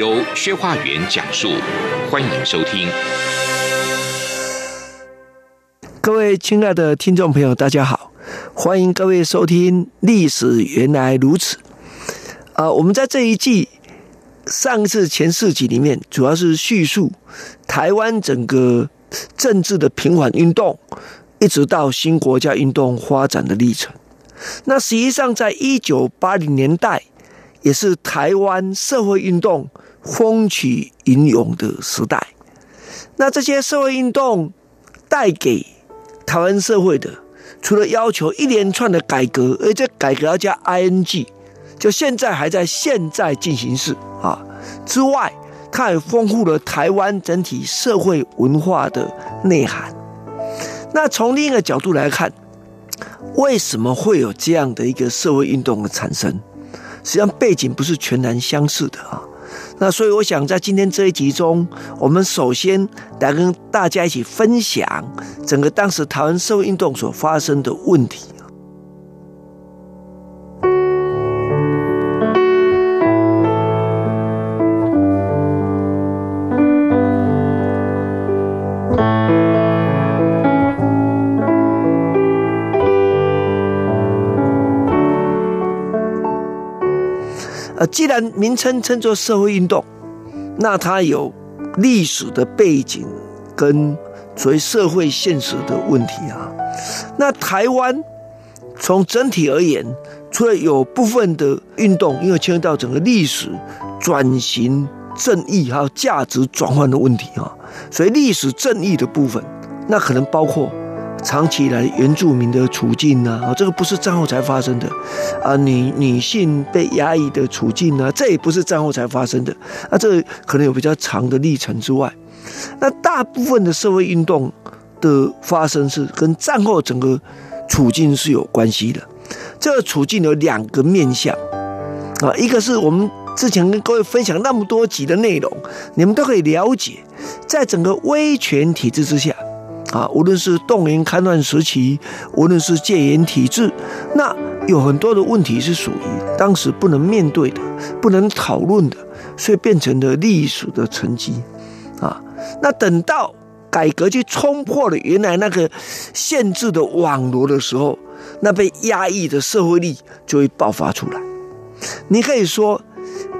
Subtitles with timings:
[0.00, 1.50] 由薛化元讲述，
[2.10, 2.88] 欢迎收听。
[6.00, 8.10] 各位亲爱的听众朋友，大家好，
[8.54, 11.58] 欢迎各位收听《历史原来如此》
[12.54, 13.68] 啊、我们在这一季
[14.46, 17.12] 上一次前四集里面，主要是叙述
[17.66, 18.88] 台湾整个
[19.36, 20.78] 政治的平缓运动，
[21.40, 23.92] 一直到新国家运动发展的历程。
[24.64, 27.02] 那实际上，在一九八零年代，
[27.60, 29.68] 也是台湾社会运动
[30.02, 32.28] 风起云涌的时代。
[33.16, 34.52] 那这些社会运动
[35.08, 35.66] 带给
[36.26, 37.10] 台湾社会的，
[37.60, 41.26] 除了要求一连串的改革，而这改革要加 ing，
[41.78, 44.42] 就现在还在现在进行式啊
[44.86, 45.32] 之外，
[45.70, 49.12] 它也丰富了台湾整体社会文化的
[49.44, 49.94] 内涵。
[50.92, 52.32] 那从另一个角度来看，
[53.36, 56.40] 为什么会有这样的一个社会运动的产生？
[57.04, 59.22] 实际上背景不是全然相似的啊，
[59.78, 61.66] 那所以我想在今天这一集中，
[61.98, 62.88] 我们首先
[63.20, 64.84] 来跟大家一起分享
[65.46, 68.26] 整个当时台湾社会运动所发生的问题。
[87.80, 89.82] 呃，既然名称称作社会运动，
[90.58, 91.32] 那它有
[91.78, 93.06] 历史的背景
[93.56, 93.96] 跟
[94.36, 96.52] 所谓社会现实的问题啊。
[97.18, 98.04] 那台湾
[98.78, 99.82] 从整体而言，
[100.30, 103.48] 除了有部分的运动，因为牵涉到整个历史
[103.98, 104.86] 转型
[105.16, 107.50] 正义还有价值转换的问题啊，
[107.90, 109.42] 所以历史正义的部分，
[109.88, 110.70] 那可能包括。
[111.22, 113.40] 长期以来原住民的处境呢？
[113.44, 114.88] 啊，这个不是战后才发生的，
[115.42, 119.54] 啊，女女性被压抑的处境呢，这也不是战后才发生的，
[119.90, 122.12] 啊，这可能有比较长的历程之外，
[122.80, 124.52] 那大部分的社会运动
[125.00, 127.20] 的发生是跟战后整个
[127.68, 129.00] 处境是有关系的。
[129.58, 131.34] 这个处境有两个面向，
[132.22, 135.52] 啊，一个是我们之前跟各位分享那么多集的内容，
[135.94, 136.98] 你们都可以了解，
[137.46, 139.34] 在整个威权体制之下。
[139.92, 141.98] 啊，无论是动员戡乱时期，
[142.34, 143.72] 无论是戒严体制，
[144.14, 144.34] 那
[144.68, 147.60] 有很多的问题是属于当时不能面对的、
[148.00, 148.96] 不能讨论的，
[149.36, 151.42] 所以变成了历史的沉积。
[152.00, 152.22] 啊，
[152.62, 153.34] 那等到
[153.70, 155.68] 改革去冲破了原来那个
[156.14, 157.98] 限制的网罗的时候，
[158.42, 161.20] 那被压抑的社会力就会爆发出来。
[162.08, 162.80] 你可以说，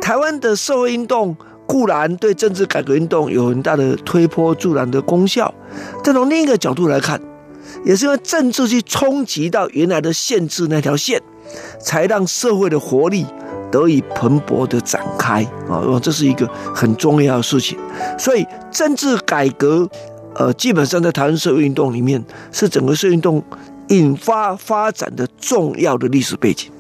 [0.01, 1.37] 台湾的社会运动。
[1.71, 5.55] 固然对政治改革运动有很大的推波助澜的功效，
[6.03, 7.21] 但从另一个角度来看，
[7.85, 11.21] 也是因为政治去冲击到原来的限制那条线，
[11.81, 13.27] 才让社会的活力
[13.71, 15.83] 得以蓬勃的展开啊！
[16.03, 17.79] 这是一个很重要的事情。
[18.19, 19.89] 所以政治改革，
[20.35, 23.43] 呃，基本上在台湾社会运动里面，是整个社会运动
[23.89, 26.71] 引发发展的重要的历史背景。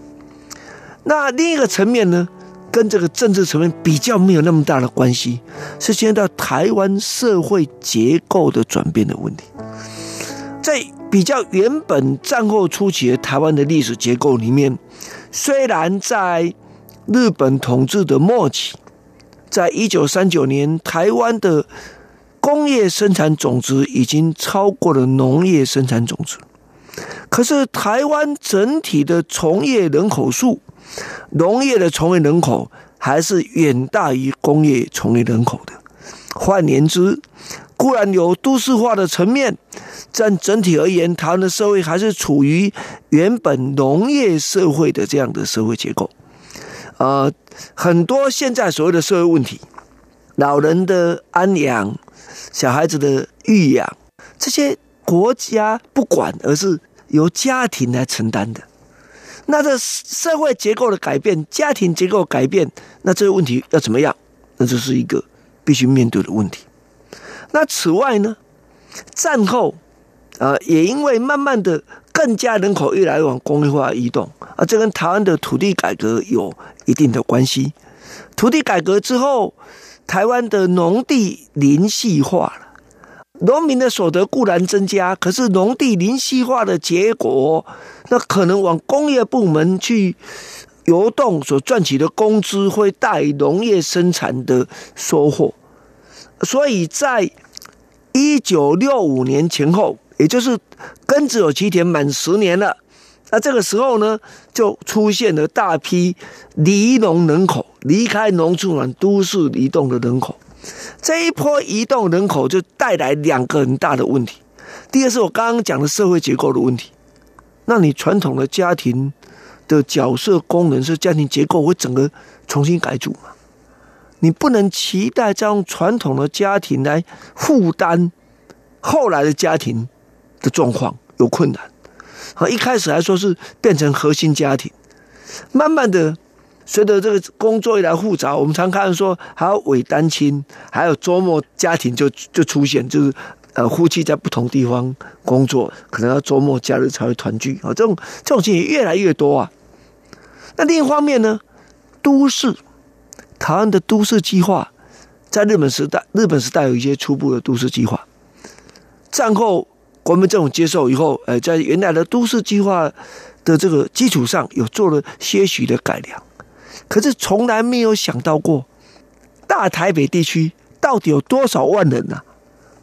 [1.05, 2.29] 那另一个层面呢？
[2.73, 5.41] 跟这个政治层面比较没有那么大的关系，
[5.79, 9.45] 是现在到台湾社会结构的转变的问题。
[10.63, 14.79] 在比较原本战后初期的台湾的历史结构里面，
[15.33, 16.55] 虽然在
[17.07, 18.77] 日本统治的末期，
[19.49, 21.67] 在一九三九年，台湾的
[22.41, 26.37] 工业生产总值已经超过了农业生产总值，
[27.29, 30.61] 可是台湾整体的从业人口数。
[31.31, 35.73] 农业的从业人口还是远大于工业从业人口的。
[36.35, 37.21] 换言之，
[37.77, 39.57] 固然有都市化的层面，
[40.13, 42.73] 但整体而言，台湾的社会还是处于
[43.09, 46.09] 原本农业社会的这样的社会结构。
[46.99, 47.33] 呃，
[47.75, 49.61] 很多现在所谓的社会问题，
[50.37, 51.99] 老人的安养、
[52.53, 53.97] 小孩子的育养，
[54.39, 56.79] 这些国家不管，而是
[57.09, 58.63] 由家庭来承担的。
[59.51, 62.71] 那这社会结构的改变，家庭结构改变，
[63.03, 64.15] 那这个问题要怎么样？
[64.57, 65.25] 那这是一个
[65.65, 66.65] 必须面对的问题。
[67.53, 68.37] 那此外呢，
[69.13, 69.75] 战后
[70.39, 71.83] 啊，也因为慢慢的
[72.13, 76.53] 更加人口越来越往工业化移动啊，这跟台湾的土地改革有
[76.85, 77.73] 一定的关系。
[78.37, 79.55] 土地改革之后，
[80.07, 82.69] 台湾的农地林系化了。
[83.41, 87.65] 农民的所得固然增加，可是农地林系化的结果，
[88.11, 90.15] 那可能往工业部门去
[90.85, 95.55] 流动，所赚取的工资会大于农业生产的收获。
[96.43, 97.31] 所以在
[98.13, 100.59] 一九六五年前后，也就是
[101.07, 102.77] 耕者有其田满十年了，
[103.31, 104.19] 那这个时候呢，
[104.53, 106.15] 就出现了大批
[106.57, 110.37] 离农人口，离开农村往都市移动的人口。
[111.01, 114.43] 这一波移动人口就带来两个很大的问题。
[114.93, 116.91] 第二是我刚刚讲的社会结构的问题。
[117.65, 119.13] 那你传统的家庭
[119.67, 122.11] 的角色功能是家庭结构会整个
[122.47, 123.31] 重新改组嘛？
[124.19, 127.05] 你不能期待这样传统的家庭来
[127.35, 128.13] 负担
[128.81, 129.89] 后来的家庭
[130.41, 131.71] 的状况有困难。
[132.35, 134.71] 啊，一开始还说是变成核心家庭，
[135.53, 136.17] 慢慢的。
[136.73, 143.13] 随着这个工作越来越复杂，我们常看说还有伪单亲，还有周末家庭就就出现，就是
[143.55, 144.95] 呃夫妻在不同地方
[145.25, 147.75] 工作，可能要周末假日才会团聚啊。
[147.75, 149.51] 这种这种情形越来越多啊。
[150.55, 151.41] 那另一方面呢，
[152.03, 152.55] 都市
[153.41, 154.71] 台湾的都市计划，
[155.29, 158.07] 在日本时代，日本时代有一些初步的都市计划，
[159.11, 159.67] 战后
[160.05, 162.89] 国民政府接受以后，呃，在原来的都市计划
[163.45, 166.23] 的这个基础上，有做了些许的改良。
[166.91, 168.67] 可是从来没有想到过，
[169.47, 170.51] 大台北地区
[170.81, 172.21] 到底有多少万人呢？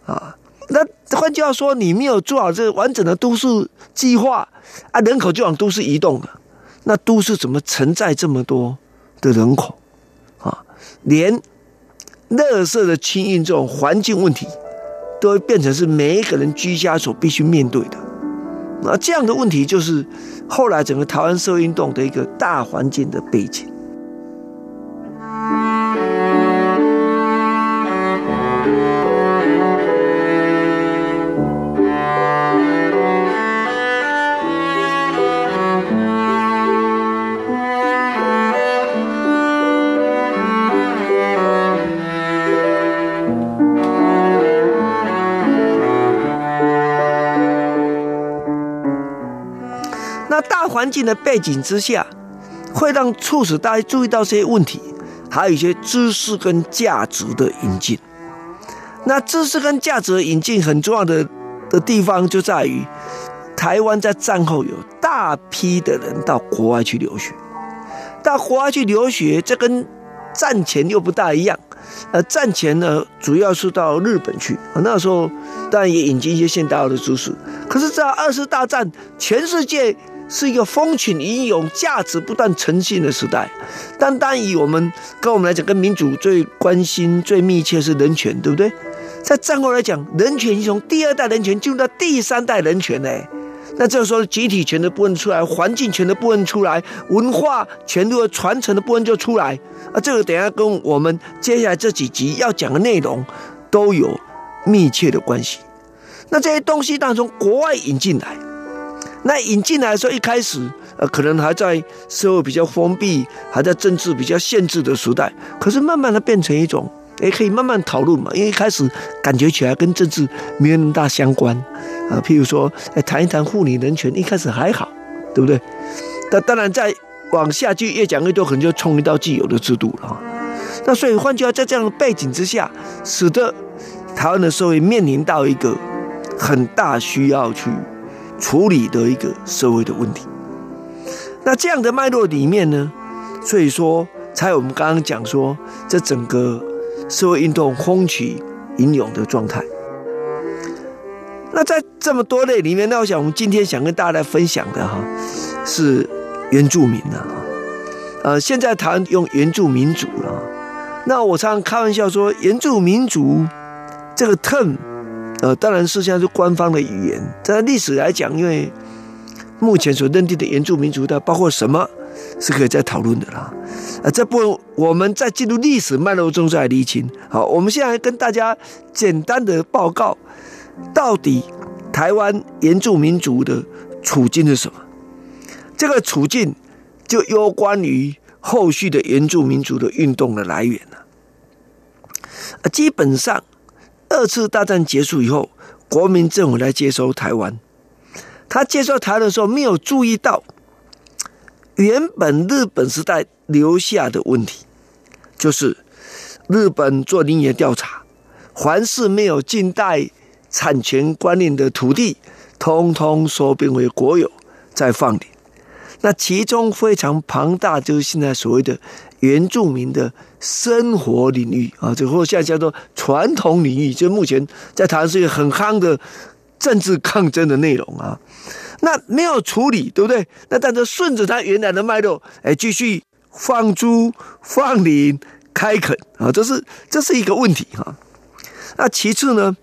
[0.05, 0.37] 啊？
[0.69, 0.79] 那
[1.17, 3.47] 换句话说，你没有做好这个完整的都市
[3.93, 4.47] 计划
[4.91, 6.39] 啊，人口就往都市移动了。
[6.85, 8.77] 那都市怎么承载这么多
[9.19, 9.77] 的人口？
[10.39, 10.63] 啊，
[11.03, 11.41] 连
[12.29, 14.47] 垃圾的清运这种环境问题，
[15.19, 17.97] 都会变成是每一个人居家所必须面对的。
[18.83, 20.05] 那这样的问题，就是
[20.47, 23.69] 后来整个台湾社会运动的一个大环境的背景。
[51.05, 52.05] 的背景之下，
[52.73, 54.81] 会让促使大家注意到这些问题，
[55.29, 57.97] 还有一些知识跟价值的引进。
[59.05, 61.27] 那知识跟价值的引进很重要的
[61.69, 62.85] 的地方就在于，
[63.55, 67.33] 台湾在战后有大批的人到国外去留学，
[68.21, 69.87] 到国外去留学，这跟
[70.33, 71.57] 战前又不大一样。
[72.11, 75.31] 呃，战前呢，主要是到日本去，那时候
[75.71, 77.33] 当然也引进一些现代的知识。
[77.69, 79.95] 可是，在二次大战，全世界。
[80.29, 83.49] 是一个风起云涌、价值不断呈现的时代。
[83.97, 88.71] 单单以我们跟我们来讲，跟民主最关心、最密切是人权，对不对？
[89.23, 93.09] 在战后来讲，人权已经从第二代人权进入到第三代人权呢。
[93.79, 99.59] 那这个时候，集体权的部分出来，环境权的部分出来，文化权的传承的部分就出来。
[99.93, 103.23] 啊，这个等下跟我们接下来这几集要讲的内容
[103.69, 104.19] 都有
[104.65, 105.59] 密切的关系。
[106.29, 108.46] 那这些东西当中国外引进来。
[109.27, 110.57] 那引进来的时候，一开始
[110.95, 115.31] 呃，可能还在社会比较封闭，还在政治比较限制的时代。
[115.59, 118.31] 可是慢慢的变成一种，也可以慢慢讨论嘛。
[118.33, 118.89] 因为一开始
[119.21, 120.25] 感觉起来跟政治
[120.57, 121.53] 没有那么大相关
[122.09, 122.23] 啊。
[122.25, 124.87] 譬如说，哎，谈一谈妇女人权，一开始还好，
[125.35, 125.59] 对不对？
[126.31, 126.93] 但当然再
[127.33, 130.17] 往下去越讲越多，可能就冲一道既有的制度了。
[130.85, 132.71] 那所以换句话，在这样的背景之下，
[133.03, 133.53] 使得
[134.15, 135.75] 台湾的社会面临到一个
[136.39, 137.69] 很大需要去。
[138.39, 140.27] 处理的一个社会的问题，
[141.43, 142.91] 那这样的脉络里面呢，
[143.41, 146.63] 所以说才有我们刚刚讲说，这整个
[147.09, 148.43] 社会运动风起
[148.77, 149.63] 云涌的状态。
[151.51, 154.99] 那在这么多类里面，那我想我们今天想跟大家来分享的哈，
[155.65, 156.07] 是
[156.51, 157.25] 原住民的哈，
[158.23, 160.43] 呃，现在谈用原住民族了，
[161.05, 163.45] 那我常常开玩笑说，原住民族
[164.15, 164.75] 这个 term。
[165.41, 167.21] 呃，当然是现在是官方的语言。
[167.43, 168.71] 在历史来讲，因为
[169.59, 171.87] 目前所认定的原住民族的包括什么，
[172.39, 173.53] 是可以再讨论的啦。
[174.03, 177.07] 啊，这部分我们在进入历史脉络中再厘清。
[177.29, 178.57] 好，我们现在跟大家
[178.91, 180.17] 简单的报告，
[180.93, 181.43] 到底
[181.93, 183.63] 台湾原住民族的
[184.01, 184.79] 处境是什么？
[185.77, 186.55] 这个处境
[187.07, 191.05] 就攸关于后续的原住民族的运动的来源了。
[192.63, 193.43] 啊，基本上。
[194.17, 195.51] 二次大战结束以后，
[195.87, 197.59] 国民政府来接收台湾。
[198.49, 200.43] 他接收台湾的时候，没有注意到
[201.75, 204.65] 原本日本时代留下的问题，
[205.37, 205.77] 就是
[206.47, 208.01] 日本做林业调查，
[208.55, 210.09] 凡是没有近代
[210.49, 212.17] 产权观念的土地，
[212.57, 214.31] 通通收编为国有，
[214.73, 215.21] 再放领。
[216.01, 218.79] 那其中非常庞大，就是现在所谓的
[219.19, 225.99] 原住民的生活领域啊，这或现在叫做传统领域，就目前在台湾是一个很夯的
[226.59, 228.19] 政治抗争的内容啊。
[228.81, 230.27] 那没有处理，对不对？
[230.49, 235.19] 那但是顺着它原来的脉络，哎，继续放猪、放领、
[235.53, 237.95] 开垦啊，这是这是一个问题哈。
[238.77, 239.57] 那其次呢，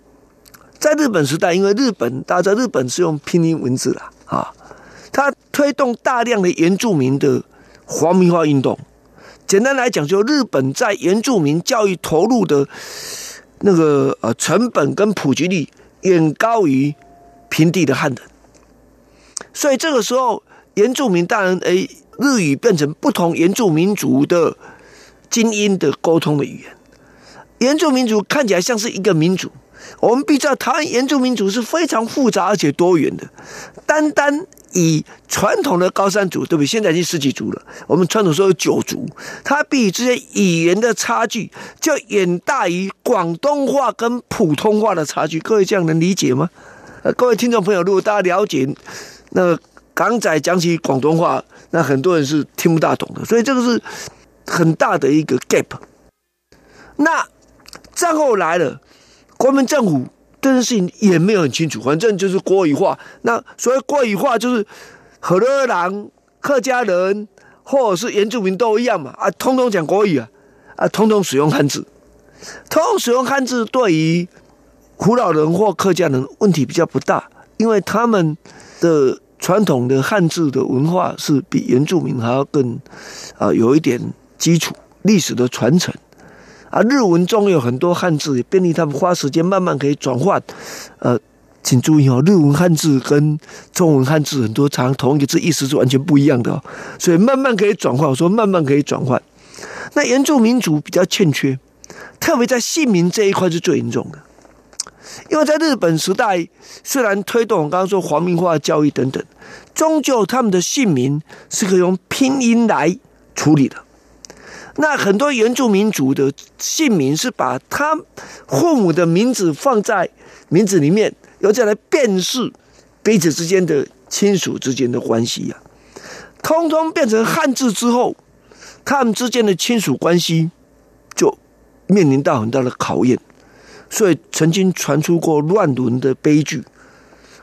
[0.80, 4.52] 在日本时代，因为日本大家知道日本是用拼音文字了啊。
[5.12, 7.40] 他推动大量的原住民的
[7.84, 8.76] 皇民化运动，
[9.46, 12.66] 简单来讲，就日本在原住民教育投入的
[13.60, 15.68] 那个呃成本跟普及率
[16.02, 16.94] 远高于
[17.48, 18.18] 平地的汉人，
[19.52, 20.42] 所以这个时候
[20.74, 24.56] 原住民当然诶日语变成不同原住民族的
[25.30, 26.76] 精英的沟通的语言，
[27.58, 29.50] 原住民族看起来像是一个民族。
[30.00, 33.28] 我们必须知道，台湾原住民族是非常复杂而且多元的。
[33.84, 36.66] 单单以传统的高山族，对不对？
[36.66, 37.62] 现在已经十几族了。
[37.87, 39.09] 我们传统说有九族，
[39.43, 41.50] 它比这些语言的差距
[41.81, 45.40] 就远大于广东话跟普通话的差距。
[45.40, 46.50] 各位这样能理解吗？
[47.02, 48.69] 呃，各位听众朋友，如果大家了解
[49.31, 49.59] 那
[49.95, 53.25] 港仔讲起广东话，那很多人是听不大懂的。
[53.25, 53.83] 所以这个是
[54.47, 55.66] 很大的一个 gap。
[56.97, 57.26] 那
[57.95, 58.81] 战后来了。
[59.37, 60.07] 国民政府
[60.44, 62.98] 这件事情也没有很清楚，反正就是国语化。
[63.22, 64.66] 那所谓国语化，就是
[65.18, 67.26] 河洛人、客家人
[67.62, 70.28] 或者是原住民都一样嘛，啊，通通讲国语啊，
[70.76, 71.86] 啊，通通使用汉字。
[72.68, 74.28] 通通使用汉字对于
[74.98, 78.36] 福佬人或客家人问题比较不大，因为他们
[78.82, 82.78] 的传统的汉字的文化是比原住民还要更
[83.38, 83.98] 啊有一点
[84.36, 85.94] 基础历史的传承。
[86.75, 90.43] 啊，日文中有很多汉字，也便利他们花时间慢慢可以转换。
[90.99, 91.16] 呃，
[91.62, 93.38] 请注意哦，日文汉字跟
[93.73, 96.61] 中文汉字很多常同一个字意思是完全不一样的哦，
[96.99, 98.09] 所以慢慢可以转换。
[98.09, 99.23] 我说慢慢可以转换。
[99.93, 101.57] 那原住民族比较欠缺，
[102.19, 104.19] 特别在姓名这一块是最严重的，
[105.31, 106.49] 因为在日本时代，
[106.83, 109.23] 虽然推动我刚刚说皇民化教育等等，
[109.73, 112.99] 终究他们的姓名是可以用拼音来
[113.37, 113.76] 处理的。
[114.76, 117.97] 那很多原住民族的姓名是把他
[118.49, 120.11] 父母的名字放在
[120.49, 122.52] 名字里面，由这样来辨识
[123.02, 125.62] 彼此之间的亲属之间的关系呀、啊。
[126.43, 128.16] 通通变成汉字之后，
[128.85, 130.50] 他们之间的亲属关系
[131.14, 131.38] 就
[131.87, 133.19] 面临到很大的考验，
[133.88, 136.64] 所以曾经传出过乱伦的悲剧。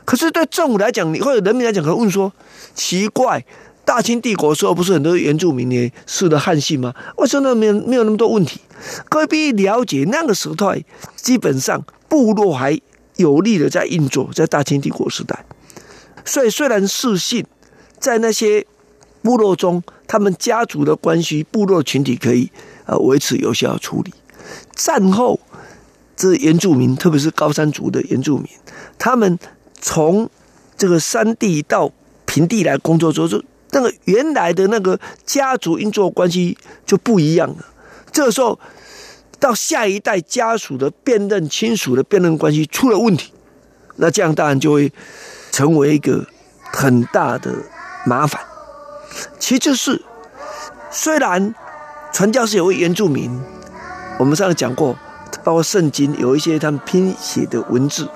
[0.04, 2.34] 可是对政府来讲，或者人民来讲，可能问说
[2.76, 3.46] 奇怪。
[3.92, 6.96] 大清帝国时候不是很多原住民呢是的汉姓吗？
[7.18, 8.62] 为什么没有没有那么多问题？
[9.10, 10.82] 各位必须了解，那个时代
[11.18, 12.80] 基本上部落还
[13.18, 15.44] 有力的在运作，在大清帝国时代。
[16.24, 17.46] 所以虽然世姓，
[18.00, 18.66] 在那些
[19.22, 22.50] 部落中，他们家族的关系、部落群体可以
[22.86, 24.14] 呃维持有效处理。
[24.74, 25.38] 战后，
[26.16, 28.48] 这原住民，特别是高山族的原住民，
[28.98, 29.38] 他们
[29.82, 30.30] 从
[30.78, 31.92] 这个山地到
[32.26, 33.42] 平地来工作之后。
[33.72, 37.66] 那个原来的那个家族运作关系就不一样了。
[38.12, 38.60] 这个时候，
[39.40, 43.34] 到下一代家属的辨认、亲属的辨认关系出了问题，
[43.96, 44.92] 那这样当然就会
[45.52, 46.26] 成为一个
[46.72, 47.52] 很大的
[48.06, 48.42] 麻烦。
[49.40, 50.02] 其次是，
[50.92, 51.56] 虽然
[52.12, 53.42] 传教士有位原住民，
[54.20, 54.98] 我们上次讲过，
[55.44, 58.08] 包括圣经有一些他们拼写的文字，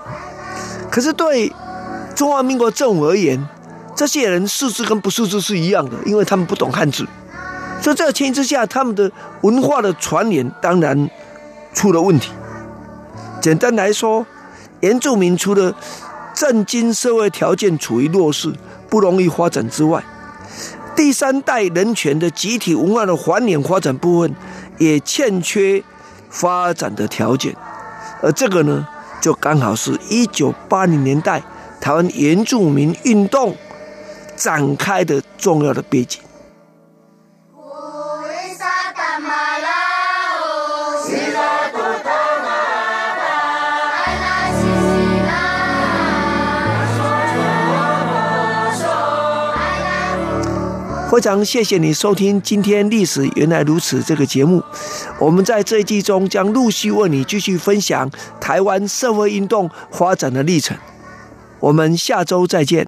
[0.91, 1.51] 可是对
[2.15, 3.47] 中华民国政府而言，
[3.95, 7.07] 这些人识字跟不识字是一样的，因为他们不懂汉字，
[7.81, 9.09] 所以这个情形之下，他们的
[9.41, 11.09] 文化的传染当然
[11.73, 12.31] 出了问题。
[13.41, 14.25] 简单来说，
[14.81, 15.73] 原住民除了
[16.33, 18.53] 震惊社会条件处于弱势、
[18.89, 20.03] 不容易发展之外，
[20.93, 24.35] 第三代人权的集体文化的繁衍发展部分
[24.77, 25.81] 也欠缺
[26.29, 27.55] 发展的条件，
[28.21, 28.85] 而这个呢，
[29.21, 31.41] 就刚好是一九八零年代
[31.79, 33.55] 台湾原住民运动。
[34.35, 36.21] 展开的重要的背景。
[51.15, 54.61] 非常谢谢你收听今天《历史原来如此》这个节目。
[55.17, 58.11] 我们在这一季中将陆续为你继续分享
[58.41, 60.75] 台湾社会运动发展的历程。
[61.61, 62.85] 我们下周再见。